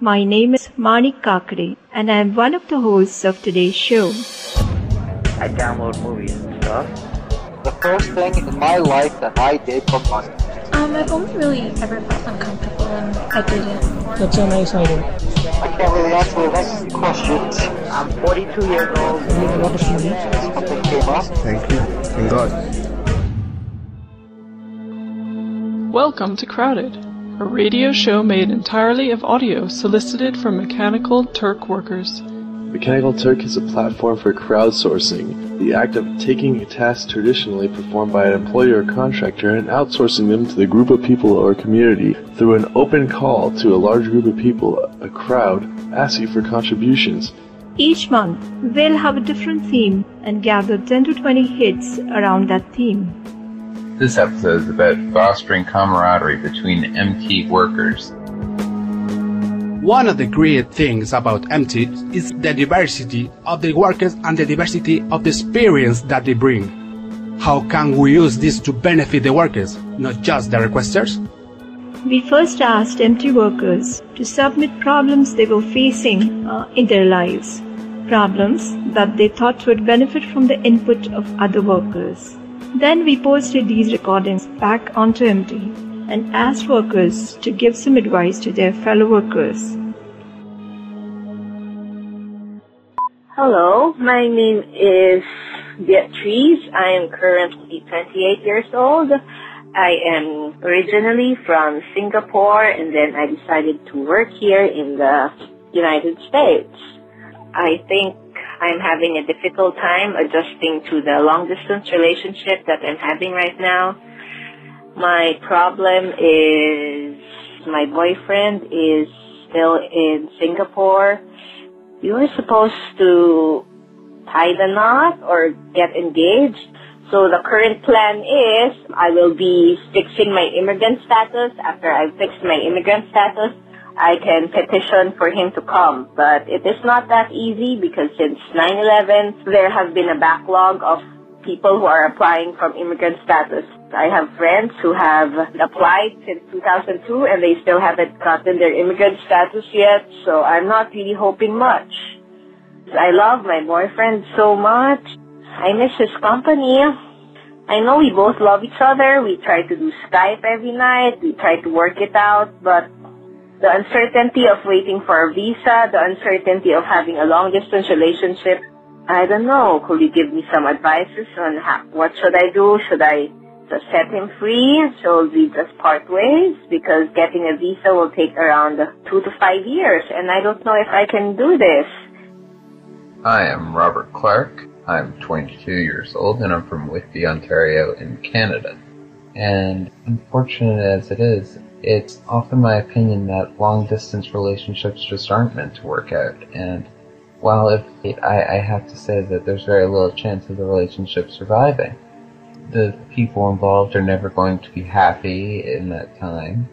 My 0.00 0.22
name 0.22 0.54
is 0.54 0.68
Manik 0.76 1.22
Kakade 1.22 1.76
and 1.92 2.08
I 2.08 2.18
am 2.18 2.36
one 2.36 2.54
of 2.54 2.68
the 2.68 2.78
hosts 2.78 3.24
of 3.24 3.42
today's 3.42 3.74
show. 3.74 4.10
I 5.42 5.48
download 5.48 6.00
movies 6.04 6.36
and 6.36 6.62
stuff. 6.62 6.86
The 7.64 7.72
first 7.82 8.12
thing 8.12 8.36
in 8.36 8.60
my 8.60 8.76
life 8.76 9.18
that 9.18 9.36
I 9.36 9.56
did 9.56 9.82
for 9.90 9.98
money. 10.08 10.28
Um, 10.72 10.94
I've 10.94 11.10
only 11.10 11.36
really 11.36 11.62
ever 11.82 12.00
felt 12.00 12.26
uncomfortable 12.28 12.86
and 12.86 13.16
I 13.34 13.42
did 13.42 13.66
it. 13.66 13.82
That's 14.20 14.36
so 14.36 14.46
nice 14.46 14.72
idea. 14.72 15.02
I 15.62 15.68
can't 15.76 15.92
really 15.92 16.12
answer 16.12 16.42
the 16.42 16.52
next 16.52 16.94
questions. 16.94 17.58
I'm 17.90 18.12
42 18.24 18.68
years 18.68 18.96
old. 19.00 19.20
Something 20.54 20.82
came 20.84 21.08
up. 21.08 21.24
Thank 21.42 21.68
you. 21.72 21.80
Thank 22.04 22.30
God. 22.30 22.50
Welcome 25.92 26.36
to 26.36 26.46
Crowded, 26.46 27.07
a 27.40 27.44
radio 27.44 27.92
show 27.92 28.20
made 28.20 28.50
entirely 28.50 29.12
of 29.12 29.22
audio 29.22 29.68
solicited 29.68 30.36
from 30.36 30.56
Mechanical 30.56 31.24
Turk 31.24 31.68
workers. 31.68 32.20
Mechanical 32.20 33.12
Turk 33.12 33.44
is 33.44 33.56
a 33.56 33.60
platform 33.60 34.18
for 34.18 34.34
crowdsourcing, 34.34 35.56
the 35.60 35.72
act 35.72 35.94
of 35.94 36.04
taking 36.18 36.60
a 36.60 36.66
task 36.66 37.08
traditionally 37.08 37.68
performed 37.68 38.12
by 38.12 38.26
an 38.26 38.32
employer 38.32 38.82
or 38.82 38.92
contractor 38.92 39.54
and 39.54 39.68
outsourcing 39.68 40.28
them 40.28 40.48
to 40.48 40.54
the 40.56 40.66
group 40.66 40.90
of 40.90 41.00
people 41.00 41.32
or 41.32 41.54
community 41.54 42.14
through 42.34 42.56
an 42.56 42.72
open 42.74 43.08
call 43.08 43.52
to 43.52 43.72
a 43.72 43.76
large 43.76 44.06
group 44.06 44.26
of 44.26 44.36
people, 44.36 44.76
a 45.00 45.08
crowd, 45.08 45.62
asking 45.94 46.26
for 46.26 46.42
contributions. 46.42 47.32
Each 47.76 48.10
month, 48.10 48.44
we'll 48.74 48.96
have 48.96 49.16
a 49.16 49.20
different 49.20 49.64
theme 49.66 50.04
and 50.24 50.42
gather 50.42 50.76
10 50.76 51.04
to 51.04 51.14
20 51.14 51.46
hits 51.46 52.00
around 52.00 52.50
that 52.50 52.74
theme. 52.74 53.37
This 53.98 54.16
episode 54.16 54.62
is 54.62 54.68
about 54.68 54.96
fostering 55.12 55.64
camaraderie 55.64 56.36
between 56.36 56.96
MT 56.96 57.48
workers. 57.48 58.12
One 59.82 60.06
of 60.06 60.18
the 60.18 60.26
great 60.26 60.72
things 60.72 61.12
about 61.12 61.50
MT 61.50 61.88
is 62.14 62.30
the 62.30 62.54
diversity 62.54 63.28
of 63.44 63.60
the 63.60 63.72
workers 63.72 64.14
and 64.22 64.38
the 64.38 64.46
diversity 64.46 65.00
of 65.10 65.24
the 65.24 65.30
experience 65.30 66.02
that 66.02 66.24
they 66.24 66.34
bring. 66.34 66.68
How 67.40 67.62
can 67.68 67.96
we 67.96 68.12
use 68.12 68.38
this 68.38 68.60
to 68.60 68.72
benefit 68.72 69.24
the 69.24 69.32
workers, 69.32 69.76
not 69.98 70.22
just 70.22 70.52
the 70.52 70.58
requesters? 70.58 71.18
We 72.06 72.20
first 72.20 72.60
asked 72.60 73.00
MT 73.00 73.32
workers 73.32 74.00
to 74.14 74.24
submit 74.24 74.78
problems 74.78 75.34
they 75.34 75.46
were 75.46 75.60
facing 75.60 76.46
uh, 76.46 76.68
in 76.76 76.86
their 76.86 77.06
lives, 77.06 77.60
problems 78.06 78.76
that 78.94 79.16
they 79.16 79.26
thought 79.26 79.66
would 79.66 79.84
benefit 79.84 80.24
from 80.26 80.46
the 80.46 80.60
input 80.62 81.12
of 81.12 81.26
other 81.40 81.60
workers. 81.60 82.36
Then 82.76 83.04
we 83.04 83.20
posted 83.20 83.66
these 83.66 83.92
recordings 83.92 84.46
back 84.60 84.96
onto 84.96 85.24
MT 85.24 85.56
and 86.10 86.34
asked 86.36 86.68
workers 86.68 87.36
to 87.36 87.50
give 87.50 87.76
some 87.76 87.96
advice 87.96 88.38
to 88.40 88.52
their 88.52 88.72
fellow 88.72 89.06
workers. 89.06 89.76
Hello, 93.34 93.94
my 93.94 94.28
name 94.28 94.64
is 94.74 95.24
Beatrice. 95.78 96.60
I 96.74 96.90
am 96.90 97.08
currently 97.08 97.80
28 97.88 98.40
years 98.44 98.66
old. 98.74 99.12
I 99.74 99.96
am 100.06 100.62
originally 100.62 101.36
from 101.46 101.80
Singapore 101.94 102.64
and 102.64 102.94
then 102.94 103.14
I 103.16 103.26
decided 103.26 103.86
to 103.86 104.04
work 104.04 104.28
here 104.38 104.64
in 104.64 104.98
the 104.98 105.32
United 105.72 106.18
States. 106.28 106.74
I 107.54 107.82
think 107.88 108.14
I'm 108.60 108.80
having 108.80 109.16
a 109.16 109.26
difficult 109.26 109.76
time 109.76 110.16
adjusting 110.16 110.82
to 110.90 111.02
the 111.02 111.20
long 111.22 111.48
distance 111.48 111.90
relationship 111.92 112.66
that 112.66 112.80
I'm 112.82 112.96
having 112.96 113.32
right 113.32 113.58
now. 113.60 113.96
My 114.96 115.38
problem 115.46 116.10
is 116.18 117.22
my 117.66 117.86
boyfriend 117.86 118.64
is 118.72 119.06
still 119.48 119.76
in 119.76 120.28
Singapore. 120.40 121.20
We 122.02 122.12
were 122.12 122.26
supposed 122.34 122.74
to 122.98 123.64
tie 124.26 124.52
the 124.52 124.74
knot 124.74 125.22
or 125.22 125.50
get 125.74 125.94
engaged. 125.94 126.58
So 127.10 127.28
the 127.30 127.40
current 127.44 127.84
plan 127.84 128.20
is 128.20 128.76
I 128.94 129.10
will 129.10 129.34
be 129.34 129.78
fixing 129.92 130.34
my 130.34 130.44
immigrant 130.44 130.98
status. 131.06 131.52
After 131.62 131.90
I've 131.90 132.16
fixed 132.18 132.42
my 132.42 132.58
immigrant 132.58 133.08
status, 133.10 133.54
I 133.98 134.16
can 134.22 134.48
petition 134.48 135.18
for 135.18 135.28
him 135.28 135.50
to 135.54 135.62
come. 135.62 136.08
But 136.14 136.48
it 136.48 136.64
is 136.64 136.78
not 136.84 137.08
that 137.08 137.32
easy 137.32 137.76
because 137.80 138.10
since 138.16 138.38
9-11, 138.54 139.44
there 139.44 139.70
has 139.70 139.92
been 139.92 140.08
a 140.08 140.18
backlog 140.18 140.82
of 140.82 141.02
people 141.42 141.78
who 141.78 141.86
are 141.86 142.06
applying 142.06 142.54
from 142.58 142.76
immigrant 142.76 143.16
status. 143.24 143.64
I 143.94 144.06
have 144.12 144.28
friends 144.36 144.72
who 144.82 144.92
have 144.92 145.32
applied 145.32 146.12
since 146.26 146.40
2002 146.52 147.26
and 147.26 147.42
they 147.42 147.60
still 147.62 147.80
haven't 147.80 148.18
gotten 148.20 148.58
their 148.58 148.74
immigrant 148.74 149.18
status 149.26 149.64
yet, 149.72 150.06
so 150.24 150.42
I'm 150.42 150.68
not 150.68 150.92
really 150.92 151.14
hoping 151.14 151.56
much. 151.56 151.90
I 152.92 153.10
love 153.10 153.44
my 153.44 153.62
boyfriend 153.66 154.24
so 154.36 154.56
much. 154.56 155.04
I 155.44 155.72
miss 155.72 155.92
his 155.98 156.14
company. 156.20 156.78
I 157.68 157.80
know 157.80 157.98
we 157.98 158.10
both 158.10 158.36
love 158.40 158.64
each 158.64 158.80
other. 158.80 159.22
We 159.22 159.36
try 159.44 159.62
to 159.62 159.76
do 159.76 159.92
Skype 160.08 160.44
every 160.44 160.72
night. 160.72 161.20
We 161.22 161.32
try 161.32 161.60
to 161.60 161.68
work 161.68 162.00
it 162.00 162.16
out, 162.16 162.62
but 162.62 162.88
the 163.60 163.70
uncertainty 163.70 164.46
of 164.46 164.64
waiting 164.64 165.02
for 165.04 165.30
a 165.30 165.34
visa, 165.34 165.90
the 165.90 165.98
uncertainty 165.98 166.72
of 166.72 166.84
having 166.84 167.18
a 167.18 167.24
long 167.24 167.50
distance 167.50 167.90
relationship. 167.90 168.62
I 169.08 169.26
don't 169.26 169.46
know. 169.46 169.82
Could 169.86 170.00
you 170.00 170.12
give 170.12 170.32
me 170.32 170.44
some 170.52 170.66
advices 170.66 171.26
on 171.38 171.56
how, 171.56 171.82
what 171.90 172.12
should 172.20 172.36
I 172.36 172.52
do? 172.54 172.78
Should 172.88 173.02
I 173.02 173.28
just 173.68 173.84
set 173.90 174.14
him 174.14 174.30
free? 174.38 174.78
Should 175.02 175.32
we 175.32 175.48
just 175.48 175.76
part 175.78 176.08
ways? 176.08 176.56
Because 176.70 177.08
getting 177.16 177.50
a 177.50 177.58
visa 177.58 177.94
will 177.94 178.10
take 178.10 178.36
around 178.36 178.78
two 179.10 179.22
to 179.22 179.30
five 179.40 179.66
years, 179.66 180.04
and 180.08 180.30
I 180.30 180.40
don't 180.40 180.64
know 180.64 180.74
if 180.74 180.88
I 180.88 181.06
can 181.06 181.34
do 181.36 181.58
this. 181.58 181.86
I 183.24 183.46
am 183.46 183.74
Robert 183.74 184.12
Clark. 184.12 184.62
I'm 184.86 185.18
22 185.20 185.72
years 185.72 186.14
old, 186.14 186.40
and 186.42 186.52
I'm 186.52 186.68
from 186.68 186.88
Whitby, 186.88 187.26
Ontario, 187.26 187.92
in 187.94 188.18
Canada. 188.18 188.78
And 189.34 189.90
unfortunate 190.06 190.80
as 190.80 191.10
it 191.10 191.20
is, 191.20 191.58
it's 191.82 192.20
often 192.28 192.60
my 192.60 192.76
opinion 192.76 193.26
that 193.28 193.60
long 193.60 193.86
distance 193.86 194.34
relationships 194.34 195.04
just 195.04 195.30
aren't 195.30 195.54
meant 195.54 195.76
to 195.76 195.86
work 195.86 196.12
out. 196.12 196.36
And 196.54 196.88
while 197.40 197.68
if 197.68 197.84
I, 198.22 198.42
I 198.42 198.58
have 198.58 198.88
to 198.88 198.96
say 198.96 199.22
that 199.22 199.44
there's 199.44 199.64
very 199.64 199.86
little 199.86 200.10
chance 200.10 200.48
of 200.48 200.56
the 200.56 200.64
relationship 200.64 201.30
surviving, 201.30 201.96
the 202.70 202.98
people 203.14 203.50
involved 203.50 203.94
are 203.96 204.02
never 204.02 204.28
going 204.28 204.58
to 204.58 204.70
be 204.70 204.82
happy 204.82 205.72
in 205.72 205.88
that 205.90 206.18
time. 206.18 206.68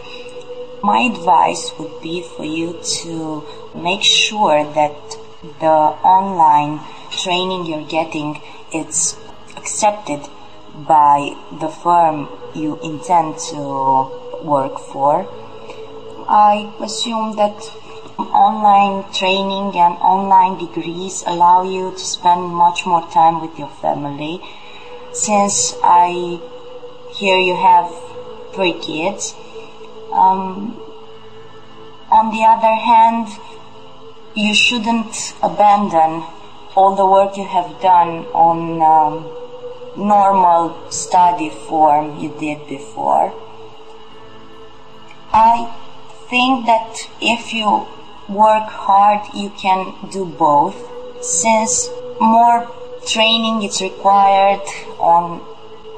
My 0.82 1.00
advice 1.00 1.70
would 1.78 2.00
be 2.00 2.22
for 2.22 2.46
you 2.46 2.80
to 3.02 3.44
make 3.74 4.02
sure 4.02 4.64
that 4.72 4.96
the 5.60 5.76
online 6.16 6.80
training 7.10 7.66
you're 7.66 7.86
getting 7.86 8.40
is 8.72 9.18
accepted 9.54 10.22
by 10.74 11.36
the 11.60 11.68
firm 11.68 12.30
you 12.54 12.80
intend 12.82 13.36
to 13.50 14.08
work 14.42 14.78
for. 14.78 15.28
I 16.26 16.72
assume 16.80 17.36
that 17.36 17.60
online 18.18 19.10
training 19.12 19.76
and 19.76 19.94
online 19.98 20.58
degrees 20.58 21.24
allow 21.26 21.62
you 21.62 21.92
to 21.92 21.98
spend 21.98 22.42
much 22.42 22.84
more 22.86 23.06
time 23.10 23.40
with 23.40 23.58
your 23.58 23.68
family. 23.68 24.40
Since 25.12 25.74
I 25.82 26.40
hear 27.12 27.38
you 27.38 27.56
have 27.56 27.92
three 28.54 28.74
kids. 28.74 29.34
Um, 30.12 30.78
on 32.10 32.30
the 32.30 32.44
other 32.44 32.74
hand, 32.74 33.28
you 34.34 34.54
shouldn't 34.54 35.34
abandon 35.42 36.24
all 36.74 36.94
the 36.94 37.06
work 37.06 37.36
you 37.36 37.46
have 37.46 37.80
done 37.80 38.26
on 38.32 38.80
um, 38.82 39.24
normal 39.96 40.90
study 40.90 41.50
form 41.50 42.18
you 42.18 42.34
did 42.38 42.66
before. 42.68 43.32
I 45.32 45.74
think 46.28 46.66
that 46.66 47.08
if 47.20 47.52
you 47.52 47.86
work 48.34 48.68
hard, 48.68 49.22
you 49.34 49.50
can 49.50 49.94
do 50.10 50.24
both. 50.24 50.76
Since 51.22 51.90
more 52.20 52.70
training 53.06 53.62
is 53.62 53.80
required 53.80 54.62
on 54.98 55.40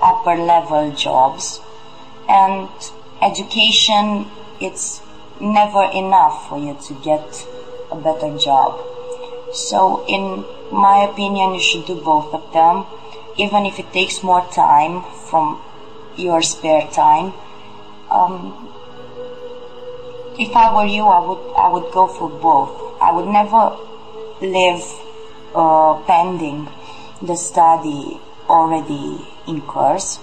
upper 0.00 0.36
level 0.36 0.90
jobs 0.92 1.60
and 2.28 2.68
education 3.20 4.30
it's 4.60 5.00
never 5.40 5.84
enough 5.92 6.48
for 6.48 6.58
you 6.58 6.76
to 6.86 6.94
get 7.02 7.46
a 7.90 7.96
better 7.96 8.36
job 8.38 8.80
so 9.52 10.04
in 10.06 10.44
my 10.72 10.98
opinion 11.10 11.54
you 11.54 11.60
should 11.60 11.84
do 11.86 11.94
both 11.94 12.32
of 12.32 12.52
them 12.52 12.84
even 13.36 13.66
if 13.66 13.78
it 13.78 13.92
takes 13.92 14.22
more 14.22 14.46
time 14.52 15.02
from 15.28 15.60
your 16.16 16.40
spare 16.42 16.86
time 16.90 17.32
um, 18.10 18.73
if 20.38 20.54
I 20.56 20.72
were 20.74 20.86
you 20.86 21.06
I 21.06 21.20
would 21.26 21.42
I 21.56 21.68
would 21.68 21.92
go 21.92 22.06
for 22.06 22.28
both 22.28 23.00
I 23.00 23.12
would 23.12 23.26
never 23.26 23.76
live 24.40 24.82
uh, 25.54 25.94
pending 26.06 26.68
the 27.22 27.36
study 27.36 28.20
already 28.48 29.26
in 29.46 29.60
course. 29.62 30.18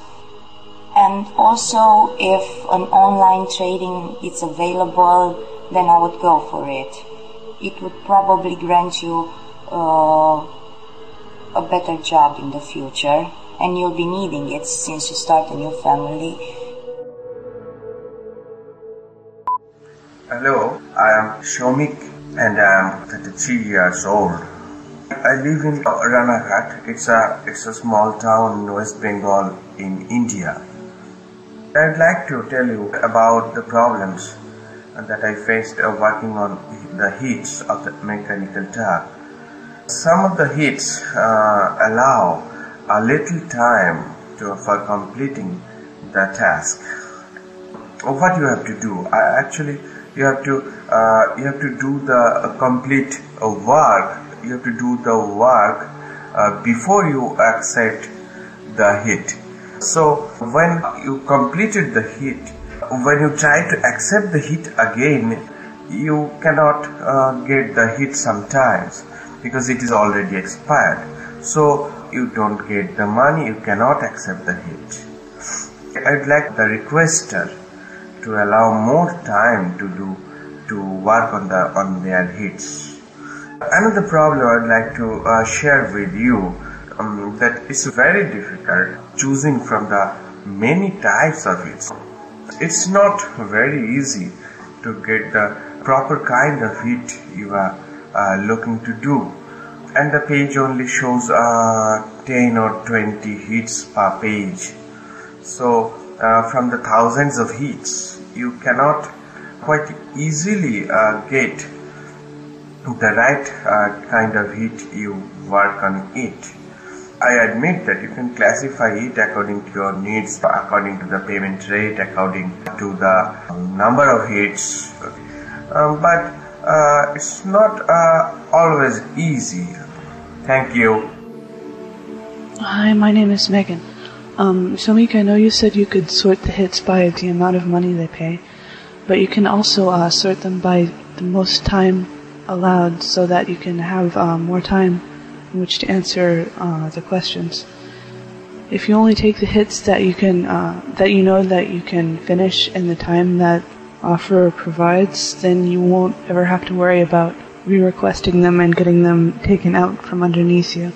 And 0.95 1.25
also, 1.37 2.15
if 2.19 2.43
an 2.65 2.83
online 2.91 3.47
trading 3.49 4.17
is 4.21 4.43
available, 4.43 5.39
then 5.71 5.85
I 5.85 5.97
would 5.97 6.19
go 6.19 6.39
for 6.51 6.69
it. 6.69 6.93
It 7.61 7.81
would 7.81 8.03
probably 8.03 8.55
grant 8.55 9.01
you 9.01 9.31
uh, 9.71 10.45
a 11.55 11.61
better 11.61 11.97
job 11.97 12.39
in 12.39 12.51
the 12.51 12.59
future, 12.59 13.31
and 13.59 13.77
you'll 13.77 13.95
be 13.95 14.05
needing 14.05 14.51
it 14.51 14.65
since 14.65 15.09
you 15.09 15.15
start 15.15 15.49
a 15.51 15.55
new 15.55 15.71
family. 15.81 16.37
Hello, 20.31 20.81
I 20.95 21.09
am 21.19 21.43
Shomik 21.43 21.91
and 22.39 22.57
I 22.57 22.79
am 22.79 23.09
33 23.09 23.65
years 23.65 24.05
old. 24.05 24.31
I 24.31 25.33
live 25.43 25.65
in 25.69 25.83
Ranaghat. 25.83 26.87
It's 26.87 27.09
a 27.09 27.43
it's 27.45 27.65
a 27.65 27.73
small 27.73 28.17
town 28.17 28.61
in 28.61 28.73
West 28.73 29.01
Bengal 29.01 29.59
in 29.77 30.07
India. 30.09 30.53
I'd 31.75 31.97
like 31.99 32.29
to 32.29 32.47
tell 32.49 32.65
you 32.65 32.87
about 33.09 33.55
the 33.55 33.61
problems 33.61 34.33
that 34.95 35.21
I 35.21 35.35
faced 35.35 35.75
working 36.05 36.37
on 36.37 36.55
the 36.95 37.11
heats 37.19 37.59
of 37.63 37.83
the 37.83 37.91
mechanical 37.91 38.65
turk. 38.71 39.09
Some 39.87 40.23
of 40.31 40.37
the 40.37 40.47
heats 40.55 41.01
uh, 41.13 41.77
allow 41.91 42.39
a 42.87 43.03
little 43.03 43.49
time 43.49 44.15
to, 44.37 44.55
for 44.55 44.85
completing 44.85 45.61
the 46.13 46.31
task. 46.39 46.79
What 48.05 48.37
you 48.37 48.45
have 48.45 48.65
to 48.65 48.79
do? 48.79 49.05
I 49.07 49.43
actually 49.43 49.77
you 50.15 50.23
have 50.25 50.43
to 50.43 50.61
uh, 50.89 51.35
you 51.37 51.45
have 51.45 51.59
to 51.61 51.77
do 51.79 51.99
the 52.05 52.55
complete 52.59 53.21
work 53.41 54.21
you 54.43 54.53
have 54.53 54.63
to 54.63 54.77
do 54.77 54.97
the 55.03 55.17
work 55.17 55.89
uh, 56.35 56.63
before 56.63 57.07
you 57.09 57.37
accept 57.39 58.09
the 58.75 59.01
hit. 59.03 59.37
So 59.81 60.27
when 60.39 60.81
you 61.03 61.21
completed 61.25 61.93
the 61.93 62.01
hit, 62.01 62.49
when 63.05 63.19
you 63.19 63.35
try 63.37 63.69
to 63.69 63.77
accept 63.85 64.31
the 64.31 64.39
hit 64.39 64.67
again, 64.77 65.47
you 65.89 66.31
cannot 66.41 66.85
uh, 67.01 67.45
get 67.45 67.75
the 67.75 67.95
hit 67.97 68.15
sometimes 68.15 69.03
because 69.43 69.69
it 69.69 69.83
is 69.83 69.91
already 69.91 70.37
expired. 70.37 71.43
So 71.43 72.09
you 72.11 72.27
don't 72.29 72.67
get 72.67 72.95
the 72.97 73.07
money, 73.07 73.47
you 73.47 73.55
cannot 73.55 74.03
accept 74.03 74.45
the 74.45 74.53
hit. 74.53 75.05
I'd 76.05 76.27
like 76.27 76.55
the 76.55 76.63
requester 76.63 77.60
to 78.23 78.43
allow 78.43 78.73
more 78.73 79.11
time 79.25 79.77
to 79.77 79.87
do 79.89 80.15
to 80.69 80.81
work 81.09 81.33
on 81.33 81.49
the 81.49 81.61
on 81.81 82.03
their 82.03 82.25
hits. 82.27 82.99
Another 83.61 84.07
problem 84.07 84.41
I'd 84.41 84.67
like 84.75 84.95
to 84.97 85.07
uh, 85.25 85.45
share 85.45 85.91
with 85.93 86.15
you 86.15 86.37
um, 86.97 87.37
that 87.39 87.69
it's 87.69 87.85
very 87.85 88.23
difficult 88.33 88.97
choosing 89.17 89.59
from 89.59 89.89
the 89.89 90.15
many 90.45 90.91
types 91.01 91.45
of 91.45 91.65
hits. 91.65 91.91
It's 92.59 92.87
not 92.87 93.21
very 93.37 93.97
easy 93.97 94.31
to 94.83 94.93
get 95.05 95.33
the 95.33 95.45
proper 95.83 96.25
kind 96.25 96.63
of 96.63 96.81
hit 96.83 97.37
you 97.37 97.53
are 97.53 97.77
uh, 98.15 98.41
looking 98.41 98.83
to 98.85 98.93
do. 98.93 99.31
And 99.95 100.13
the 100.13 100.23
page 100.27 100.57
only 100.57 100.87
shows 100.87 101.29
uh, 101.29 102.23
10 102.25 102.57
or 102.57 102.85
20 102.85 103.37
hits 103.37 103.85
per 103.85 104.19
page. 104.21 104.71
So 105.43 106.00
uh, 106.19 106.49
from 106.49 106.69
the 106.69 106.77
thousands 106.77 107.37
of 107.37 107.51
hits, 107.51 108.21
you 108.35 108.57
cannot 108.59 109.09
quite 109.61 109.95
easily 110.17 110.89
uh, 110.89 111.21
get 111.29 111.59
to 112.83 112.93
the 112.99 113.13
right 113.15 113.47
uh, 113.65 114.09
kind 114.09 114.35
of 114.35 114.53
heat 114.57 114.93
you 114.93 115.13
work 115.47 115.83
on 115.83 116.09
it. 116.15 116.51
I 117.21 117.33
admit 117.45 117.85
that 117.85 118.01
you 118.01 118.09
can 118.09 118.33
classify 118.35 118.97
it 118.97 119.15
according 119.15 119.63
to 119.65 119.71
your 119.71 119.93
needs, 119.93 120.39
according 120.43 120.97
to 120.99 121.05
the 121.05 121.19
payment 121.19 121.69
rate, 121.69 121.99
according 121.99 122.49
to 122.79 122.95
the 122.95 123.53
number 123.77 124.09
of 124.09 124.27
hits, 124.27 124.91
um, 125.71 126.01
but 126.01 126.33
uh, 126.65 127.13
it's 127.15 127.45
not 127.45 127.87
uh, 127.87 128.49
always 128.51 129.01
easy. 129.15 129.67
Thank 130.45 130.75
you. 130.75 131.09
Hi, 132.59 132.93
my 132.93 133.11
name 133.11 133.29
is 133.29 133.49
Megan. 133.49 133.90
Um, 134.37 134.77
Shomik, 134.77 135.13
I 135.13 135.23
know 135.23 135.35
you 135.35 135.49
said 135.49 135.75
you 135.75 135.85
could 135.85 136.09
sort 136.09 136.41
the 136.43 136.51
hits 136.51 136.79
by 136.79 137.09
the 137.09 137.27
amount 137.27 137.57
of 137.57 137.67
money 137.67 137.91
they 137.91 138.07
pay, 138.07 138.39
but 139.05 139.19
you 139.19 139.27
can 139.27 139.45
also 139.45 139.89
uh, 139.89 140.09
sort 140.09 140.41
them 140.41 140.59
by 140.61 140.89
the 141.17 141.23
most 141.23 141.65
time 141.65 142.07
allowed 142.47 143.03
so 143.03 143.27
that 143.27 143.49
you 143.49 143.57
can 143.57 143.79
have 143.79 144.15
uh, 144.15 144.37
more 144.37 144.61
time 144.61 145.01
in 145.53 145.59
which 145.59 145.79
to 145.79 145.87
answer 145.87 146.49
uh, 146.57 146.89
the 146.89 147.01
questions. 147.01 147.65
If 148.71 148.87
you 148.87 148.95
only 148.95 149.15
take 149.15 149.39
the 149.41 149.45
hits 149.45 149.81
that 149.81 150.01
you 150.01 150.13
can, 150.13 150.45
uh, 150.45 150.81
that 150.95 151.11
you 151.11 151.23
know 151.23 151.43
that 151.43 151.69
you 151.69 151.81
can 151.81 152.17
finish 152.17 152.69
in 152.69 152.87
the 152.87 152.95
time 152.95 153.37
that 153.39 153.63
offer 154.01 154.49
provides, 154.49 155.41
then 155.41 155.67
you 155.67 155.81
won't 155.81 156.15
ever 156.29 156.45
have 156.45 156.65
to 156.67 156.73
worry 156.73 157.01
about 157.01 157.35
re-requesting 157.65 158.41
them 158.41 158.61
and 158.61 158.75
getting 158.75 159.03
them 159.03 159.37
taken 159.39 159.75
out 159.75 160.01
from 160.01 160.23
underneath 160.23 160.75
you. 160.75 160.93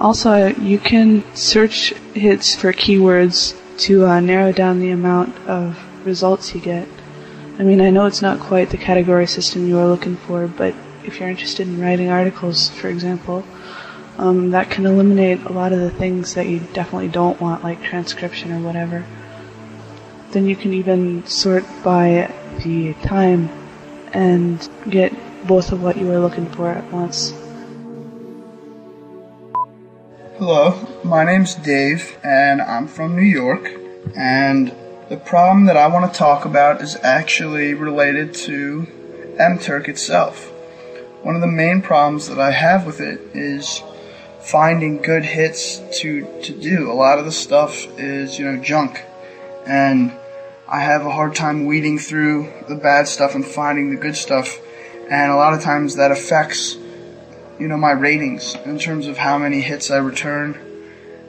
Also, 0.00 0.46
you 0.46 0.78
can 0.78 1.24
search 1.34 1.92
hits 2.14 2.54
for 2.54 2.72
keywords 2.72 3.58
to 3.78 4.06
uh, 4.06 4.20
narrow 4.20 4.52
down 4.52 4.78
the 4.80 4.90
amount 4.90 5.36
of 5.46 5.78
results 6.06 6.54
you 6.54 6.60
get. 6.60 6.88
I 7.58 7.62
mean, 7.62 7.80
I 7.80 7.90
know 7.90 8.06
it's 8.06 8.22
not 8.22 8.40
quite 8.40 8.70
the 8.70 8.76
category 8.76 9.26
system 9.26 9.68
you 9.68 9.78
are 9.78 9.86
looking 9.86 10.16
for, 10.16 10.46
but 10.46 10.74
if 11.04 11.20
you're 11.20 11.28
interested 11.28 11.68
in 11.68 11.80
writing 11.80 12.10
articles, 12.10 12.70
for 12.70 12.88
example, 12.88 13.44
um, 14.18 14.50
that 14.50 14.70
can 14.70 14.86
eliminate 14.86 15.42
a 15.42 15.52
lot 15.52 15.72
of 15.72 15.80
the 15.80 15.90
things 15.90 16.34
that 16.34 16.46
you 16.46 16.60
definitely 16.72 17.08
don't 17.08 17.40
want, 17.40 17.62
like 17.62 17.82
transcription 17.82 18.52
or 18.52 18.60
whatever. 18.60 19.04
Then 20.30 20.46
you 20.46 20.56
can 20.56 20.72
even 20.72 21.26
sort 21.26 21.64
by 21.82 22.32
the 22.64 22.94
time 22.94 23.48
and 24.12 24.68
get 24.88 25.12
both 25.46 25.72
of 25.72 25.82
what 25.82 25.96
you 25.96 26.10
are 26.10 26.20
looking 26.20 26.50
for 26.50 26.70
at 26.70 26.90
once. 26.92 27.32
Hello, 30.46 30.76
my 31.02 31.24
name's 31.24 31.54
Dave, 31.54 32.18
and 32.22 32.60
I'm 32.60 32.86
from 32.86 33.16
New 33.16 33.22
York, 33.22 33.66
and 34.14 34.76
the 35.08 35.16
problem 35.16 35.64
that 35.64 35.78
I 35.78 35.86
want 35.86 36.12
to 36.12 36.18
talk 36.18 36.44
about 36.44 36.82
is 36.82 36.98
actually 37.02 37.72
related 37.72 38.34
to 38.44 38.82
MTurk 39.40 39.88
itself. 39.88 40.50
One 41.22 41.34
of 41.34 41.40
the 41.40 41.46
main 41.46 41.80
problems 41.80 42.28
that 42.28 42.38
I 42.38 42.50
have 42.50 42.84
with 42.84 43.00
it 43.00 43.22
is 43.32 43.82
finding 44.42 45.00
good 45.00 45.24
hits 45.24 45.80
to, 46.00 46.28
to 46.42 46.52
do. 46.52 46.92
A 46.92 46.92
lot 46.92 47.18
of 47.18 47.24
the 47.24 47.32
stuff 47.32 47.86
is, 47.98 48.38
you 48.38 48.44
know, 48.44 48.62
junk. 48.62 49.02
And 49.64 50.12
I 50.68 50.80
have 50.80 51.06
a 51.06 51.10
hard 51.10 51.34
time 51.34 51.64
weeding 51.64 51.98
through 51.98 52.52
the 52.68 52.76
bad 52.76 53.08
stuff 53.08 53.34
and 53.34 53.46
finding 53.46 53.88
the 53.88 53.96
good 53.96 54.14
stuff. 54.14 54.60
And 55.10 55.32
a 55.32 55.36
lot 55.36 55.54
of 55.54 55.62
times 55.62 55.96
that 55.96 56.10
affects, 56.12 56.76
you 57.58 57.68
know, 57.68 57.76
my 57.76 57.92
ratings 57.92 58.54
in 58.64 58.78
terms 58.78 59.06
of 59.06 59.16
how 59.16 59.38
many 59.38 59.60
hits 59.60 59.90
I 59.90 59.98
return. 59.98 60.58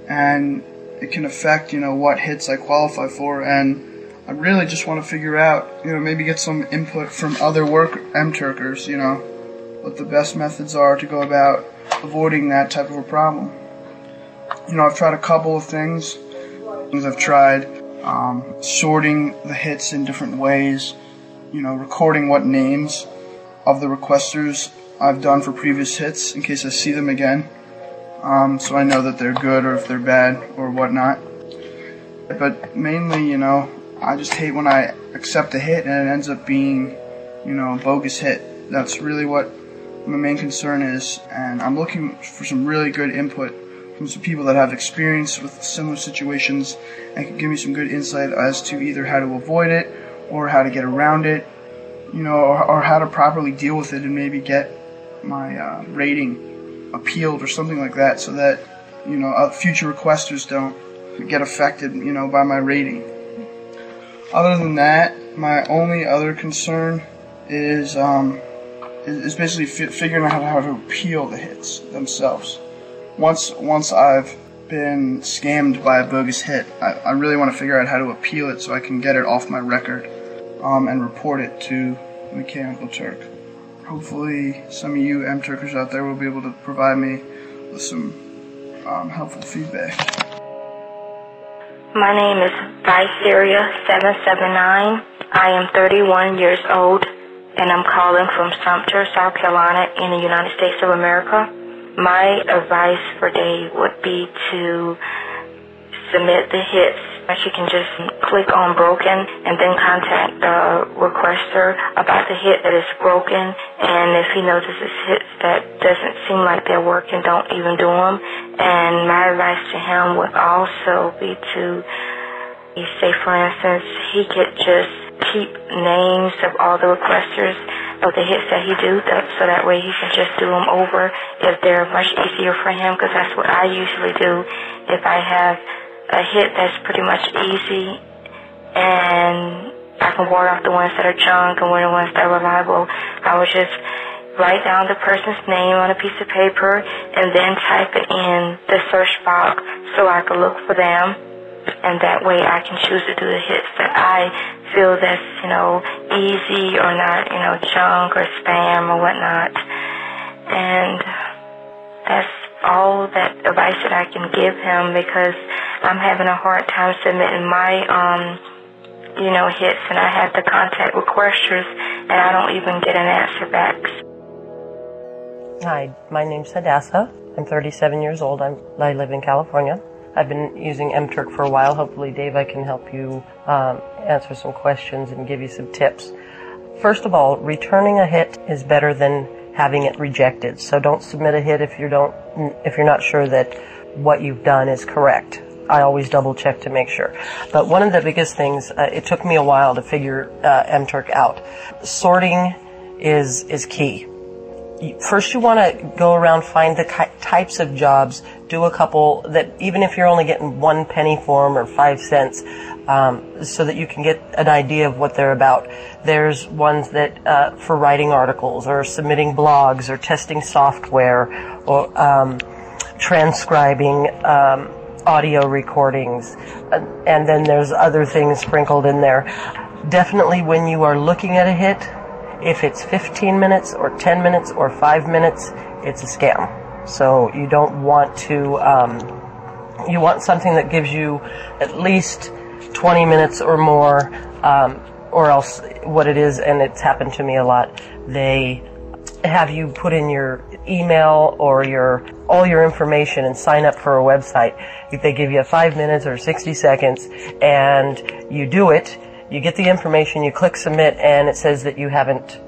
And 0.08 0.64
it 1.02 1.12
can 1.12 1.26
affect, 1.26 1.74
you 1.74 1.80
know, 1.80 1.96
what 1.96 2.20
hits 2.20 2.50
I 2.50 2.58
qualify 2.58 3.08
for. 3.08 3.44
And 3.44 4.12
I 4.28 4.32
really 4.32 4.66
just 4.66 4.88
want 4.88 5.04
to 5.04 5.10
figure 5.10 5.38
out, 5.38 5.86
you 5.86 5.94
know, 5.94 6.00
maybe 6.00 6.24
get 6.24 6.40
some 6.40 6.68
input 6.72 7.12
from 7.12 7.36
other 7.42 7.66
work 7.66 7.94
MTurkers, 8.14 8.88
you 8.88 8.98
know, 8.98 9.16
what 9.82 9.98
the 9.98 10.06
best 10.06 10.36
methods 10.36 10.76
are 10.76 10.96
to 10.96 11.06
go 11.06 11.22
about 11.22 11.66
avoiding 12.04 12.50
that 12.50 12.72
type 12.72 12.90
of 12.90 12.98
a 12.98 13.04
problem. 13.04 13.52
You 14.68 14.76
know, 14.76 14.86
I've 14.86 14.96
tried 14.96 15.14
a 15.14 15.20
couple 15.20 15.56
of 15.56 15.64
things. 15.64 16.14
Things 16.90 17.06
I've 17.06 17.18
tried 17.18 17.66
um, 18.06 18.44
sorting 18.62 19.32
the 19.46 19.54
hits 19.54 19.92
in 19.92 20.06
different 20.06 20.38
ways, 20.38 20.94
you 21.52 21.62
know, 21.62 21.74
recording 21.74 22.30
what 22.30 22.46
names 22.46 23.08
of 23.66 23.82
the 23.82 23.88
requesters 23.88 24.72
I've 25.00 25.22
done 25.22 25.42
for 25.42 25.52
previous 25.52 25.98
hits 25.98 26.36
in 26.36 26.42
case 26.42 26.66
I 26.66 26.70
see 26.70 26.94
them 26.94 27.10
again, 27.10 27.50
um, 28.24 28.60
so 28.60 28.78
I 28.78 28.84
know 28.84 29.02
that 29.02 29.20
they're 29.20 29.34
good 29.34 29.66
or 29.66 29.76
if 29.76 29.88
they're 29.88 30.00
bad 30.00 30.42
or 30.56 30.70
whatnot. 30.70 31.20
But 32.30 32.76
mainly, 32.76 33.30
you 33.30 33.38
know, 33.38 33.70
I 34.02 34.16
just 34.16 34.34
hate 34.34 34.52
when 34.52 34.68
I 34.68 34.94
accept 35.14 35.54
a 35.54 35.60
hit 35.60 35.86
and 35.86 36.08
it 36.08 36.12
ends 36.12 36.30
up 36.30 36.46
being, 36.46 36.96
you 37.46 37.54
know, 37.54 37.74
a 37.74 37.78
bogus 37.78 38.18
hit. 38.18 38.72
That's 38.72 39.00
really 39.00 39.26
what 39.26 39.52
my 40.08 40.18
main 40.18 40.38
concern 40.38 40.82
is, 40.82 41.20
and 41.30 41.62
I'm 41.62 41.78
looking 41.78 42.16
for 42.18 42.46
some 42.46 42.66
really 42.66 42.92
good 42.92 43.12
input 43.12 43.54
from 43.98 44.08
some 44.08 44.22
people 44.22 44.46
that 44.46 44.56
have 44.56 44.74
experience 44.74 45.42
with 45.42 45.64
similar 45.64 45.96
situations 45.96 46.78
and 47.16 47.28
can 47.28 47.38
give 47.38 47.50
me 47.50 47.58
some 47.58 47.74
good 47.74 47.92
insight 47.92 48.32
as 48.32 48.62
to 48.62 48.82
either 48.82 49.06
how 49.06 49.20
to 49.20 49.26
avoid 49.34 49.72
it 49.72 49.88
or 50.30 50.48
how 50.48 50.64
to 50.64 50.70
get 50.70 50.84
around 50.84 51.26
it, 51.26 51.46
you 52.14 52.24
know, 52.24 52.36
or, 52.36 52.64
or 52.64 52.82
how 52.82 53.00
to 53.00 53.08
properly 53.08 53.52
deal 53.52 53.76
with 53.76 53.94
it 53.94 54.04
and 54.04 54.14
maybe 54.14 54.40
get 54.40 54.72
my 55.26 55.58
uh, 55.58 55.84
rating 55.90 56.92
appealed 56.94 57.42
or 57.42 57.48
something 57.48 57.80
like 57.80 57.96
that 57.96 58.20
so 58.20 58.32
that, 58.34 58.60
you 59.08 59.18
know, 59.18 59.30
uh, 59.30 59.50
future 59.50 59.92
requesters 59.92 60.48
don't 60.48 60.76
get 61.28 61.42
affected, 61.42 61.94
you 61.94 62.12
know, 62.12 62.28
by 62.28 62.44
my 62.44 62.58
rating. 62.58 63.04
Other 64.34 64.58
than 64.58 64.76
that, 64.76 65.38
my 65.38 65.64
only 65.66 66.06
other 66.06 66.34
concern 66.34 67.04
is 67.48 67.96
um, 67.96 68.40
is 69.06 69.36
basically 69.36 69.66
fi- 69.66 69.88
figuring 69.88 70.26
out 70.26 70.42
how 70.42 70.62
to 70.62 70.72
appeal 70.72 71.28
the 71.28 71.38
hits 71.38 71.80
themselves. 71.80 72.60
Once 73.18 73.52
once 73.52 73.92
I've 73.92 74.36
been 74.68 75.22
scammed 75.22 75.84
by 75.84 76.00
a 76.00 76.08
bogus 76.10 76.42
hit, 76.42 76.66
I, 76.82 76.94
I 76.94 77.12
really 77.12 77.38
want 77.38 77.52
to 77.52 77.58
figure 77.58 77.80
out 77.80 77.88
how 77.88 78.00
to 78.00 78.10
appeal 78.10 78.50
it 78.50 78.62
so 78.62 78.74
I 78.74 78.80
can 78.80 79.00
get 79.00 79.16
it 79.16 79.26
off 79.26 79.50
my 79.50 79.60
record 79.60 80.10
um, 80.62 80.88
and 80.88 81.04
report 81.04 81.40
it 81.40 81.62
to 81.62 81.98
Mechanical 82.34 82.88
Turk. 82.88 83.20
Hopefully, 83.88 84.64
some 84.70 84.92
of 84.92 84.98
you 84.98 85.26
M-Turkers 85.28 85.74
out 85.76 85.92
there 85.92 86.04
will 86.04 86.16
be 86.16 86.26
able 86.26 86.42
to 86.42 86.52
provide 86.64 86.98
me 86.98 87.22
with 87.72 87.82
some 87.82 88.12
um, 88.88 89.10
helpful 89.10 89.44
feedback. 89.44 89.96
My 91.94 92.16
name 92.18 92.40
is 92.42 92.50
Viceria779. 92.84 95.04
I 95.32 95.52
am 95.52 95.70
31 95.74 96.40
years 96.40 96.60
old 96.70 97.06
and 97.58 97.72
I'm 97.72 97.86
calling 97.86 98.28
from 98.36 98.52
Sumter, 98.64 99.06
South 99.14 99.36
Carolina 99.36 99.88
in 100.04 100.10
the 100.12 100.20
United 100.20 100.58
States 100.58 100.82
of 100.82 100.90
America. 100.90 101.48
My 101.96 102.42
advice 102.50 103.00
for 103.20 103.30
Dave 103.30 103.72
would 103.76 104.02
be 104.04 104.28
to 104.52 104.98
submit 106.12 106.50
the 106.52 106.62
hits. 106.74 107.15
She 107.26 107.50
can 107.52 107.66
just 107.70 107.90
click 108.30 108.50
on 108.54 108.78
broken 108.78 109.18
and 109.18 109.58
then 109.58 109.74
contact 109.82 110.40
the 110.42 110.58
requester 110.98 111.74
about 111.98 112.30
the 112.30 112.38
hit 112.38 112.62
that 112.62 112.74
is 112.74 112.86
broken. 113.02 113.54
And 113.82 114.18
if 114.22 114.30
he 114.34 114.42
notices 114.46 114.94
hits 115.10 115.30
that 115.42 115.62
doesn't 115.82 116.16
seem 116.30 116.46
like 116.46 116.66
they're 116.70 116.86
working, 116.86 117.22
don't 117.26 117.50
even 117.54 117.78
do 117.82 117.90
them. 117.90 118.22
And 118.62 119.10
my 119.10 119.34
advice 119.34 119.62
to 119.74 119.80
him 119.82 120.18
would 120.22 120.34
also 120.38 121.18
be 121.18 121.34
to 121.34 121.64
say, 123.02 123.12
for 123.26 123.34
instance, 123.34 123.86
he 124.14 124.22
could 124.30 124.52
just 124.62 124.94
keep 125.34 125.50
names 125.50 126.34
of 126.46 126.54
all 126.60 126.78
the 126.78 126.94
requesters 126.94 127.58
of 128.04 128.12
the 128.14 128.24
hits 128.28 128.46
that 128.52 128.68
he 128.68 128.74
do, 128.84 129.02
that, 129.02 129.24
so 129.40 129.48
that 129.48 129.66
way 129.66 129.80
he 129.80 129.92
can 129.98 130.12
just 130.14 130.30
do 130.38 130.46
them 130.46 130.68
over 130.68 131.10
if 131.42 131.56
they're 131.64 131.88
much 131.90 132.12
easier 132.12 132.54
for 132.62 132.70
him, 132.70 132.94
because 132.94 133.10
that's 133.16 133.32
what 133.38 133.48
I 133.48 133.66
usually 133.72 134.14
do. 134.20 134.44
If 134.92 135.02
I 135.08 135.20
have 135.24 135.58
a 136.10 136.22
hit 136.24 136.52
that's 136.56 136.78
pretty 136.86 137.02
much 137.02 137.24
easy, 137.34 137.88
and 138.76 139.72
I 140.02 140.12
can 140.12 140.30
ward 140.30 140.48
off 140.52 140.64
the 140.64 140.72
ones 140.72 140.92
that 140.98 141.06
are 141.06 141.18
junk 141.18 141.62
and 141.62 141.72
the 141.72 141.90
ones 141.90 142.12
that 142.14 142.28
are 142.28 142.34
reliable, 142.36 142.86
I 142.90 143.40
would 143.40 143.50
just 143.50 143.72
write 144.36 144.64
down 144.68 144.88
the 144.92 145.00
person's 145.00 145.40
name 145.48 145.80
on 145.80 145.90
a 145.92 145.96
piece 145.96 146.16
of 146.20 146.28
paper 146.28 146.84
and 146.84 147.32
then 147.32 147.56
type 147.56 147.96
it 147.96 148.04
in 148.12 148.60
the 148.68 148.80
search 148.92 149.16
box 149.24 149.64
so 149.96 150.08
I 150.08 150.22
can 150.28 150.40
look 150.44 150.60
for 150.68 150.76
them. 150.76 151.16
And 151.66 151.98
that 152.02 152.22
way 152.22 152.38
I 152.38 152.62
can 152.62 152.78
choose 152.86 153.02
to 153.08 153.16
do 153.16 153.26
the 153.26 153.42
hits 153.42 153.72
that 153.80 153.90
I 153.96 154.30
feel 154.76 155.00
that's, 155.02 155.28
you 155.42 155.50
know, 155.50 155.82
easy 156.14 156.78
or 156.78 156.92
not, 156.94 157.32
you 157.32 157.40
know, 157.42 157.58
junk 157.74 158.14
or 158.14 158.28
spam 158.44 158.92
or 158.92 159.02
whatnot. 159.02 159.50
And 160.52 161.00
that's 162.06 162.34
all 162.66 163.08
that 163.08 163.38
advice 163.50 163.80
that 163.82 163.94
I 163.94 164.06
can 164.06 164.30
give 164.30 164.54
him 164.54 164.94
because 164.94 165.34
I'm 165.86 166.02
having 166.02 166.26
a 166.26 166.36
hard 166.36 166.68
time 166.68 166.96
submitting 167.06 167.48
my, 167.48 167.86
um, 167.86 168.40
you 169.24 169.30
know, 169.30 169.48
hits 169.50 169.78
and 169.88 170.00
I 170.00 170.10
have 170.10 170.34
to 170.34 170.42
contact 170.42 170.96
requesters 170.96 171.66
and 172.10 172.12
I 172.12 172.32
don't 172.34 172.58
even 172.58 172.82
get 172.82 172.98
an 172.98 173.06
answer 173.06 173.46
back. 173.52 173.78
Hi, 175.62 175.96
my 176.10 176.24
name's 176.24 176.52
Hadassah. 176.52 177.14
I'm 177.38 177.46
37 177.46 178.02
years 178.02 178.24
old. 178.24 178.42
I'm, 178.42 178.58
I 178.80 178.94
live 178.94 179.12
in 179.12 179.22
California. 179.22 179.80
I've 180.16 180.28
been 180.28 180.58
using 180.58 180.90
MTurk 180.90 181.36
for 181.36 181.44
a 181.44 181.50
while. 181.52 181.76
Hopefully, 181.76 182.12
Dave, 182.12 182.36
I 182.36 182.46
can 182.46 182.64
help 182.64 182.92
you 182.92 183.24
um, 183.46 183.80
answer 184.08 184.34
some 184.34 184.54
questions 184.54 185.12
and 185.12 185.28
give 185.28 185.40
you 185.40 185.48
some 185.48 185.72
tips. 185.72 186.12
First 186.82 187.06
of 187.06 187.14
all, 187.14 187.38
returning 187.38 188.00
a 188.00 188.08
hit 188.08 188.40
is 188.50 188.64
better 188.64 188.96
than 188.96 189.28
having 189.54 189.84
it 189.84 190.00
rejected. 190.00 190.60
So 190.60 190.80
don't 190.80 191.04
submit 191.04 191.36
a 191.36 191.42
hit 191.42 191.62
if 191.62 191.78
you 191.78 191.90
don't 191.90 192.16
if 192.66 192.76
you're 192.76 192.88
not 192.88 193.04
sure 193.04 193.28
that 193.28 193.54
what 193.96 194.24
you've 194.24 194.44
done 194.44 194.68
is 194.68 194.84
correct. 194.84 195.42
I 195.70 195.82
always 195.82 196.10
double 196.10 196.36
check 196.36 196.62
to 196.62 196.70
make 196.70 196.90
sure. 196.90 197.16
But 197.52 197.68
one 197.68 197.84
of 197.84 197.94
the 197.94 198.02
biggest 198.02 198.36
things, 198.36 198.72
uh, 198.72 198.90
it 198.92 199.06
took 199.06 199.26
me 199.26 199.36
a 199.36 199.44
while 199.44 199.76
to 199.76 199.82
figure 199.82 200.32
uh, 200.44 200.64
MTurk 200.64 201.10
out. 201.12 201.42
Sorting 201.84 202.56
is 203.00 203.44
is 203.44 203.66
key 203.66 204.08
first 205.00 205.34
you 205.34 205.40
want 205.40 205.60
to 205.60 205.92
go 205.98 206.14
around 206.14 206.44
find 206.44 206.76
the 206.76 206.84
types 207.22 207.60
of 207.60 207.76
jobs 207.76 208.22
do 208.50 208.66
a 208.66 208.72
couple 208.72 209.22
that 209.30 209.50
even 209.60 209.82
if 209.82 209.96
you're 209.96 210.08
only 210.08 210.26
getting 210.26 210.60
one 210.60 210.86
penny 210.86 211.20
for 211.26 211.48
them 211.48 211.58
or 211.58 211.66
five 211.66 212.00
cents 212.00 212.44
um, 212.88 213.44
so 213.44 213.66
that 213.66 213.76
you 213.76 213.88
can 213.88 214.04
get 214.04 214.22
an 214.38 214.48
idea 214.48 214.88
of 214.88 214.98
what 214.98 215.16
they're 215.16 215.32
about 215.32 215.70
there's 216.04 216.46
ones 216.48 216.90
that 216.90 217.26
uh, 217.26 217.56
for 217.56 217.76
writing 217.78 218.12
articles 218.12 218.68
or 218.68 218.84
submitting 218.84 219.34
blogs 219.34 219.90
or 219.90 219.98
testing 219.98 220.42
software 220.42 221.32
or 221.66 221.98
um, 222.00 222.38
transcribing 223.00 224.10
um, 224.26 224.70
audio 225.06 225.48
recordings 225.48 226.36
and 227.06 227.28
then 227.28 227.44
there's 227.44 227.72
other 227.72 228.06
things 228.06 228.40
sprinkled 228.40 228.86
in 228.86 229.02
there 229.02 229.24
definitely 229.90 230.42
when 230.42 230.68
you 230.68 230.84
are 230.84 231.00
looking 231.00 231.38
at 231.38 231.48
a 231.48 231.54
hit 231.54 231.78
if 232.42 232.64
it's 232.64 232.84
15 232.84 233.40
minutes 233.40 233.74
or 233.74 233.90
10 233.98 234.22
minutes 234.22 234.52
or 234.52 234.70
5 234.70 235.08
minutes, 235.08 235.52
it's 235.84 236.04
a 236.04 236.06
scam. 236.06 236.88
So 236.88 237.34
you 237.34 237.48
don't 237.48 237.84
want 237.84 238.16
to, 238.30 238.60
um, 238.60 239.00
you 239.90 240.00
want 240.00 240.22
something 240.22 240.54
that 240.54 240.70
gives 240.70 240.92
you 240.92 241.20
at 241.60 241.80
least 241.80 242.32
20 242.74 243.06
minutes 243.06 243.42
or 243.42 243.58
more, 243.58 244.14
um, 244.44 244.80
or 245.12 245.32
else 245.32 245.62
what 245.84 246.08
it 246.08 246.18
is, 246.18 246.40
and 246.40 246.62
it's 246.62 246.82
happened 246.82 247.14
to 247.14 247.24
me 247.24 247.38
a 247.38 247.44
lot, 247.44 247.82
they 248.08 248.64
have 249.24 249.50
you 249.50 249.68
put 249.68 249.94
in 249.94 250.10
your 250.10 250.44
email 250.68 251.36
or 251.40 251.64
your 251.66 252.06
all 252.28 252.46
your 252.46 252.64
information 252.64 253.26
and 253.26 253.38
sign 253.38 253.66
up 253.66 253.76
for 253.76 254.00
a 254.00 254.04
website. 254.04 254.56
They 255.02 255.14
give 255.14 255.32
you 255.32 255.44
five 255.44 255.76
minutes 255.76 256.06
or 256.06 256.18
60 256.18 256.54
seconds 256.54 257.08
and 257.42 258.02
you 258.32 258.48
do 258.48 258.72
it 258.72 258.98
you 259.30 259.40
get 259.40 259.56
the 259.56 259.68
information, 259.68 260.24
you 260.24 260.32
click 260.32 260.56
submit, 260.56 260.98
and 260.98 261.28
it 261.28 261.36
says 261.36 261.64
that 261.64 261.78
you 261.78 261.90
haven't 261.90 262.40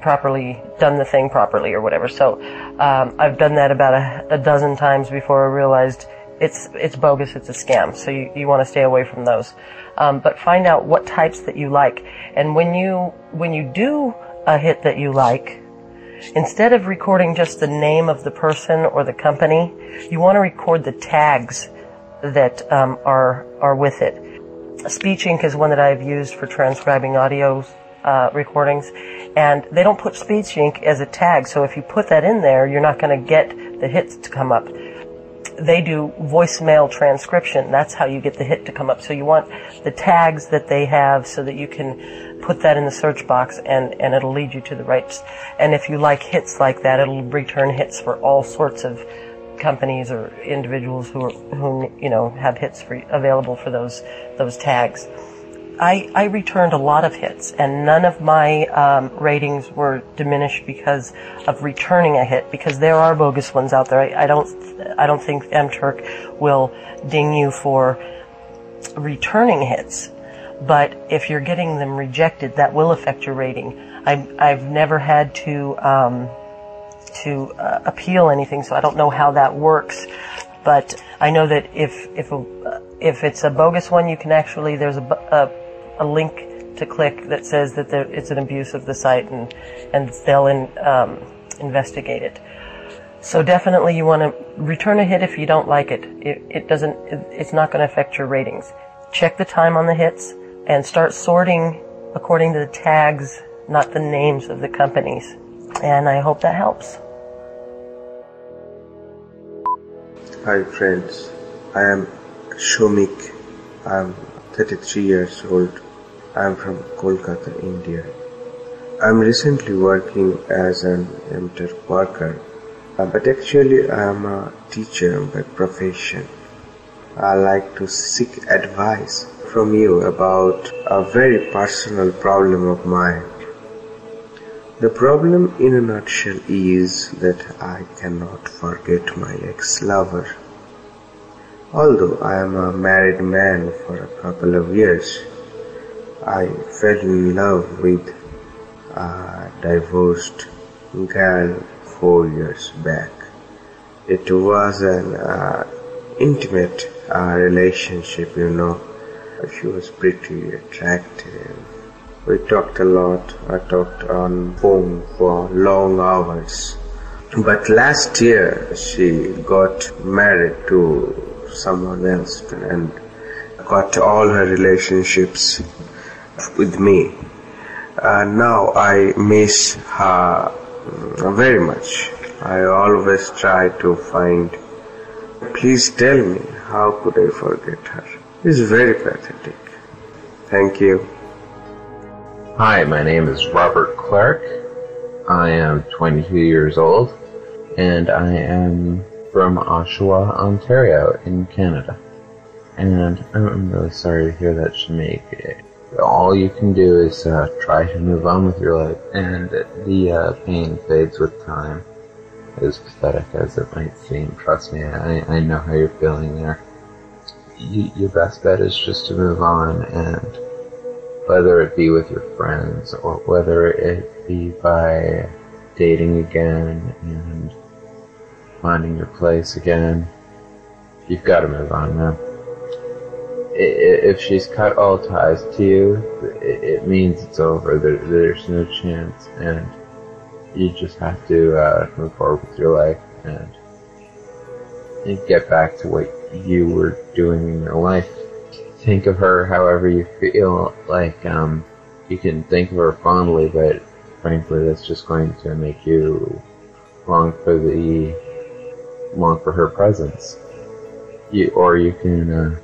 properly 0.00 0.60
done 0.78 0.96
the 0.96 1.04
thing 1.04 1.30
properly 1.30 1.72
or 1.72 1.80
whatever. 1.80 2.08
So 2.08 2.34
um, 2.80 3.14
I've 3.18 3.38
done 3.38 3.54
that 3.54 3.70
about 3.70 3.94
a, 3.94 4.34
a, 4.34 4.38
dozen 4.38 4.76
times 4.76 5.08
before 5.08 5.48
I 5.48 5.54
realized 5.54 6.06
it's 6.40 6.68
it's 6.74 6.96
bogus, 6.96 7.36
it's 7.36 7.48
a 7.48 7.52
scam. 7.52 7.96
So 7.96 8.10
you, 8.10 8.30
you 8.34 8.48
want 8.48 8.60
to 8.60 8.66
stay 8.66 8.82
away 8.82 9.04
from 9.04 9.24
those. 9.24 9.54
Um, 9.96 10.18
but 10.18 10.38
find 10.38 10.66
out 10.66 10.84
what 10.84 11.06
types 11.06 11.40
that 11.42 11.56
you 11.56 11.70
like, 11.70 12.04
and 12.34 12.54
when 12.54 12.74
you 12.74 13.12
when 13.30 13.54
you 13.54 13.70
do 13.72 14.12
a 14.46 14.58
hit 14.58 14.82
that 14.82 14.98
you 14.98 15.12
like, 15.12 15.62
instead 16.34 16.72
of 16.72 16.86
recording 16.86 17.34
just 17.34 17.60
the 17.60 17.66
name 17.66 18.08
of 18.08 18.24
the 18.24 18.30
person 18.30 18.80
or 18.80 19.04
the 19.04 19.12
company, 19.12 19.72
you 20.10 20.20
want 20.20 20.36
to 20.36 20.40
record 20.40 20.84
the 20.84 20.92
tags 20.92 21.68
that 22.22 22.70
um, 22.72 22.98
are 23.04 23.46
are 23.60 23.76
with 23.76 24.00
it. 24.02 24.14
SpeechInk 24.84 25.44
is 25.44 25.54
one 25.56 25.70
that 25.70 25.80
I've 25.80 26.02
used 26.02 26.34
for 26.34 26.46
transcribing 26.46 27.16
audio 27.16 27.64
uh, 28.04 28.30
recordings, 28.34 28.90
and 29.36 29.64
they 29.72 29.82
don't 29.82 29.98
put 29.98 30.14
SpeechInk 30.14 30.82
as 30.82 31.00
a 31.00 31.06
tag. 31.06 31.46
So 31.46 31.64
if 31.64 31.76
you 31.76 31.82
put 31.82 32.08
that 32.08 32.24
in 32.24 32.42
there, 32.42 32.66
you're 32.66 32.80
not 32.80 32.98
going 32.98 33.18
to 33.18 33.26
get 33.26 33.48
the 33.80 33.88
hits 33.88 34.16
to 34.16 34.30
come 34.30 34.52
up. 34.52 34.68
They 35.58 35.80
do 35.80 36.12
voicemail 36.20 36.90
transcription. 36.90 37.70
That's 37.70 37.94
how 37.94 38.06
you 38.06 38.20
get 38.20 38.34
the 38.34 38.44
hit 38.44 38.66
to 38.66 38.72
come 38.72 38.90
up. 38.90 39.00
So 39.00 39.12
you 39.12 39.24
want 39.24 39.48
the 39.84 39.90
tags 39.90 40.46
that 40.48 40.68
they 40.68 40.86
have 40.86 41.26
so 41.26 41.44
that 41.44 41.54
you 41.54 41.68
can 41.68 42.40
put 42.42 42.60
that 42.60 42.76
in 42.76 42.84
the 42.84 42.90
search 42.90 43.26
box 43.26 43.58
and, 43.64 44.00
and 44.00 44.14
it'll 44.14 44.32
lead 44.32 44.52
you 44.52 44.60
to 44.62 44.74
the 44.74 44.84
right. 44.84 45.12
And 45.58 45.74
if 45.74 45.88
you 45.88 45.98
like 45.98 46.22
hits 46.22 46.60
like 46.60 46.82
that, 46.82 47.00
it'll 47.00 47.22
return 47.22 47.70
hits 47.70 48.00
for 48.00 48.20
all 48.20 48.42
sorts 48.42 48.84
of 48.84 49.04
companies 49.58 50.10
or 50.10 50.28
individuals 50.42 51.10
who 51.10 51.22
are, 51.22 51.30
who 51.30 51.90
you 52.00 52.10
know 52.10 52.30
have 52.30 52.58
hits 52.58 52.82
for, 52.82 52.96
available 53.10 53.56
for 53.56 53.70
those 53.70 54.02
those 54.36 54.56
tags. 54.56 55.06
I, 55.80 56.08
I 56.14 56.24
returned 56.24 56.72
a 56.72 56.78
lot 56.78 57.04
of 57.04 57.14
hits, 57.14 57.52
and 57.52 57.84
none 57.84 58.04
of 58.04 58.20
my 58.20 58.66
um, 58.66 59.10
ratings 59.16 59.70
were 59.70 60.02
diminished 60.16 60.66
because 60.66 61.12
of 61.48 61.62
returning 61.64 62.16
a 62.16 62.24
hit. 62.24 62.50
Because 62.50 62.78
there 62.78 62.94
are 62.94 63.14
bogus 63.14 63.52
ones 63.52 63.72
out 63.72 63.88
there. 63.88 64.00
I, 64.00 64.24
I 64.24 64.26
don't 64.26 64.48
I 64.98 65.06
don't 65.06 65.22
think 65.22 65.44
MTurk 65.46 66.38
will 66.38 66.72
ding 67.08 67.34
you 67.34 67.50
for 67.50 67.98
returning 68.96 69.62
hits, 69.62 70.10
but 70.62 70.96
if 71.10 71.28
you're 71.28 71.40
getting 71.40 71.78
them 71.78 71.96
rejected, 71.96 72.56
that 72.56 72.72
will 72.72 72.92
affect 72.92 73.26
your 73.26 73.34
rating. 73.34 73.78
I've 74.06 74.38
I've 74.38 74.64
never 74.64 74.98
had 74.98 75.34
to 75.36 75.76
um, 75.78 76.28
to 77.22 77.52
uh, 77.54 77.80
appeal 77.84 78.30
anything, 78.30 78.62
so 78.62 78.76
I 78.76 78.80
don't 78.80 78.96
know 78.96 79.10
how 79.10 79.32
that 79.32 79.54
works. 79.54 80.06
But 80.64 81.02
I 81.20 81.30
know 81.30 81.46
that 81.46 81.70
if 81.74 82.08
if 82.16 82.30
a, 82.32 82.80
if 83.00 83.24
it's 83.24 83.44
a 83.44 83.50
bogus 83.50 83.90
one, 83.90 84.08
you 84.08 84.16
can 84.16 84.30
actually 84.32 84.76
there's 84.76 84.96
a, 84.96 85.02
a 85.02 85.63
a 85.98 86.04
link 86.04 86.76
to 86.76 86.86
click 86.86 87.28
that 87.28 87.46
says 87.46 87.74
that 87.74 87.88
there, 87.88 88.04
it's 88.12 88.30
an 88.30 88.38
abuse 88.38 88.74
of 88.74 88.86
the 88.86 88.94
site 88.94 89.30
and, 89.30 89.54
and 89.92 90.10
they'll 90.26 90.46
in, 90.46 90.68
um, 90.78 91.18
investigate 91.60 92.22
it. 92.22 92.40
So 93.20 93.42
definitely 93.42 93.96
you 93.96 94.04
want 94.04 94.22
to 94.22 94.62
return 94.62 94.98
a 94.98 95.04
hit 95.04 95.22
if 95.22 95.38
you 95.38 95.46
don't 95.46 95.68
like 95.68 95.90
it. 95.90 96.04
It, 96.04 96.42
it 96.50 96.68
doesn't, 96.68 96.96
it, 97.06 97.26
it's 97.30 97.52
not 97.52 97.70
going 97.70 97.86
to 97.86 97.90
affect 97.90 98.18
your 98.18 98.26
ratings. 98.26 98.72
Check 99.12 99.38
the 99.38 99.44
time 99.44 99.76
on 99.76 99.86
the 99.86 99.94
hits 99.94 100.34
and 100.66 100.84
start 100.84 101.14
sorting 101.14 101.80
according 102.14 102.52
to 102.52 102.58
the 102.58 102.66
tags, 102.66 103.40
not 103.68 103.92
the 103.92 104.00
names 104.00 104.48
of 104.48 104.60
the 104.60 104.68
companies. 104.68 105.36
And 105.82 106.08
I 106.08 106.20
hope 106.20 106.40
that 106.42 106.54
helps. 106.54 106.98
Hi 110.44 110.62
friends, 110.62 111.30
I 111.74 111.82
am 111.84 112.06
Shomik. 112.50 113.32
I'm 113.86 114.12
33 114.52 115.02
years 115.02 115.42
old. 115.46 115.80
I'm 116.36 116.56
from 116.56 116.78
Kolkata, 116.98 117.62
India. 117.62 118.04
I'm 119.00 119.20
recently 119.20 119.76
working 119.76 120.36
as 120.48 120.82
an 120.82 121.06
MTurk 121.30 121.88
worker, 121.88 122.40
uh, 122.98 123.06
but 123.06 123.28
actually 123.28 123.88
I'm 123.88 124.26
a 124.26 124.52
teacher 124.68 125.20
by 125.26 125.42
profession. 125.42 126.26
I 127.16 127.34
like 127.34 127.76
to 127.76 127.86
seek 127.86 128.50
advice 128.50 129.26
from 129.52 129.74
you 129.74 130.00
about 130.02 130.72
a 130.86 131.04
very 131.04 131.52
personal 131.52 132.10
problem 132.10 132.66
of 132.66 132.84
mine. 132.84 133.22
The 134.80 134.90
problem 134.90 135.54
in 135.60 135.74
a 135.74 135.80
nutshell 135.80 136.40
is 136.48 137.12
that 137.20 137.62
I 137.62 137.84
cannot 138.00 138.48
forget 138.48 139.16
my 139.16 139.36
ex-lover. 139.36 140.34
Although 141.72 142.18
I 142.18 142.40
am 142.40 142.56
a 142.56 142.72
married 142.72 143.20
man 143.20 143.72
for 143.86 144.02
a 144.02 144.20
couple 144.20 144.56
of 144.56 144.74
years, 144.74 145.20
I 146.26 146.46
fell 146.80 147.00
in 147.00 147.34
love 147.36 147.80
with 147.80 148.08
a 148.96 149.52
divorced 149.60 150.46
girl 151.08 151.60
four 151.82 152.26
years 152.26 152.70
back. 152.82 153.10
It 154.08 154.30
was 154.30 154.80
an 154.80 155.16
uh, 155.16 155.66
intimate 156.18 156.90
uh, 157.14 157.34
relationship, 157.36 158.36
you 158.38 158.48
know. 158.48 158.80
She 159.60 159.66
was 159.66 159.90
pretty 159.90 160.52
attractive. 160.54 161.56
We 162.26 162.38
talked 162.48 162.78
a 162.78 162.84
lot. 162.84 163.34
I 163.50 163.58
talked 163.58 164.04
on 164.04 164.56
phone 164.56 165.06
for 165.18 165.50
long 165.50 166.00
hours. 166.00 166.78
But 167.36 167.68
last 167.68 168.18
year 168.22 168.74
she 168.74 169.28
got 169.42 169.90
married 170.02 170.68
to 170.68 171.48
someone 171.52 172.06
else 172.06 172.40
and 172.52 172.90
got 173.66 173.98
all 173.98 174.28
her 174.28 174.46
relationships 174.46 175.60
with 176.58 176.78
me. 176.78 177.14
Uh, 177.98 178.24
now 178.24 178.72
I 178.72 179.12
miss 179.16 179.74
her 179.74 180.52
very 181.36 181.60
much. 181.60 182.10
I 182.42 182.64
always 182.64 183.30
try 183.30 183.68
to 183.80 183.96
find. 183.96 184.50
Please 185.54 185.90
tell 185.90 186.18
me, 186.24 186.40
how 186.66 186.92
could 187.02 187.18
I 187.18 187.30
forget 187.30 187.78
her? 187.88 188.06
It's 188.42 188.60
very 188.60 188.94
pathetic. 188.94 189.56
Thank 190.46 190.80
you. 190.80 191.06
Hi, 192.56 192.84
my 192.84 193.02
name 193.02 193.28
is 193.28 193.46
Robert 193.48 193.96
Clark. 193.96 194.42
I 195.28 195.50
am 195.50 195.82
22 195.84 196.36
years 196.36 196.78
old, 196.78 197.12
and 197.78 198.10
I 198.10 198.34
am 198.34 199.04
from 199.32 199.56
Oshawa, 199.56 200.36
Ontario, 200.38 201.18
in 201.24 201.46
Canada. 201.46 201.98
And 202.76 203.24
I'm 203.34 203.70
really 203.70 203.90
sorry 203.90 204.32
to 204.32 204.38
hear 204.38 204.54
that, 204.54 204.76
she 204.76 204.88
Shamik 204.92 205.63
all 206.00 206.34
you 206.34 206.50
can 206.50 206.72
do 206.72 207.00
is 207.00 207.26
uh, 207.26 207.48
try 207.60 207.86
to 207.92 207.98
move 207.98 208.26
on 208.26 208.46
with 208.46 208.60
your 208.60 208.82
life, 208.82 208.98
and 209.14 209.50
the 209.86 210.12
uh, 210.12 210.32
pain 210.44 210.78
fades 210.88 211.18
with 211.18 211.44
time. 211.44 211.84
As 212.58 212.78
pathetic 212.78 213.26
as 213.34 213.58
it 213.58 213.74
might 213.74 213.96
seem, 213.98 214.34
trust 214.36 214.72
me, 214.72 214.84
I, 214.84 215.20
I 215.36 215.40
know 215.40 215.58
how 215.58 215.72
you're 215.72 215.88
feeling 215.88 216.36
there. 216.36 216.62
You, 217.58 217.90
your 217.96 218.10
best 218.10 218.42
bet 218.42 218.60
is 218.60 218.76
just 218.76 219.06
to 219.06 219.14
move 219.14 219.42
on, 219.42 219.82
and 219.84 220.38
whether 221.26 221.60
it 221.60 221.76
be 221.76 221.90
with 221.90 222.10
your 222.10 222.36
friends 222.36 222.94
or 222.94 223.16
whether 223.26 223.68
it 223.68 224.28
be 224.28 224.50
by 224.50 225.28
dating 225.74 226.18
again 226.18 226.94
and 227.02 227.52
finding 228.62 228.96
your 228.96 229.06
place 229.06 229.56
again, 229.56 230.06
you've 231.08 231.24
got 231.24 231.40
to 231.40 231.48
move 231.48 231.72
on, 231.72 231.96
man 231.96 232.23
if 233.56 234.20
she's 234.20 234.46
cut 234.46 234.76
all 234.76 234.98
ties 234.98 235.44
to 235.56 235.64
you, 235.64 235.94
it, 236.42 236.86
means 236.86 237.22
it's 237.22 237.38
over. 237.38 237.78
There, 237.78 237.96
there's 237.96 238.48
no 238.48 238.64
chance, 238.64 239.28
and 239.38 239.66
you 240.54 240.70
just 240.70 240.98
have 240.98 241.26
to 241.28 241.56
uh, 241.56 241.90
move 241.96 242.14
forward 242.14 242.48
with 242.48 242.58
your 242.58 242.76
life 242.76 242.98
and, 243.24 243.48
and 245.06 245.28
get 245.28 245.48
back 245.48 245.78
to 245.78 245.88
what 245.88 246.10
you 246.44 246.68
were 246.68 246.98
doing 247.14 247.48
in 247.48 247.62
your 247.62 247.76
life. 247.76 248.08
Think 248.78 249.06
of 249.06 249.16
her 249.16 249.46
however 249.46 249.88
you 249.88 250.06
feel 250.20 250.74
like. 250.88 251.24
Um, 251.24 251.64
you 252.08 252.18
can 252.18 252.44
think 252.44 252.70
of 252.70 252.76
her 252.76 252.92
fondly, 252.92 253.48
but 253.48 253.82
frankly, 254.20 254.64
that's 254.66 254.86
just 254.86 255.06
going 255.06 255.34
to 255.36 255.54
make 255.54 255.86
you 255.86 256.42
long 257.06 257.32
for 257.44 257.58
the 257.58 258.14
long 259.14 259.40
for 259.42 259.52
her 259.52 259.68
presence. 259.68 260.36
You, 261.30 261.48
or 261.50 261.78
you 261.78 261.92
can. 261.92 262.32
Uh, 262.32 262.60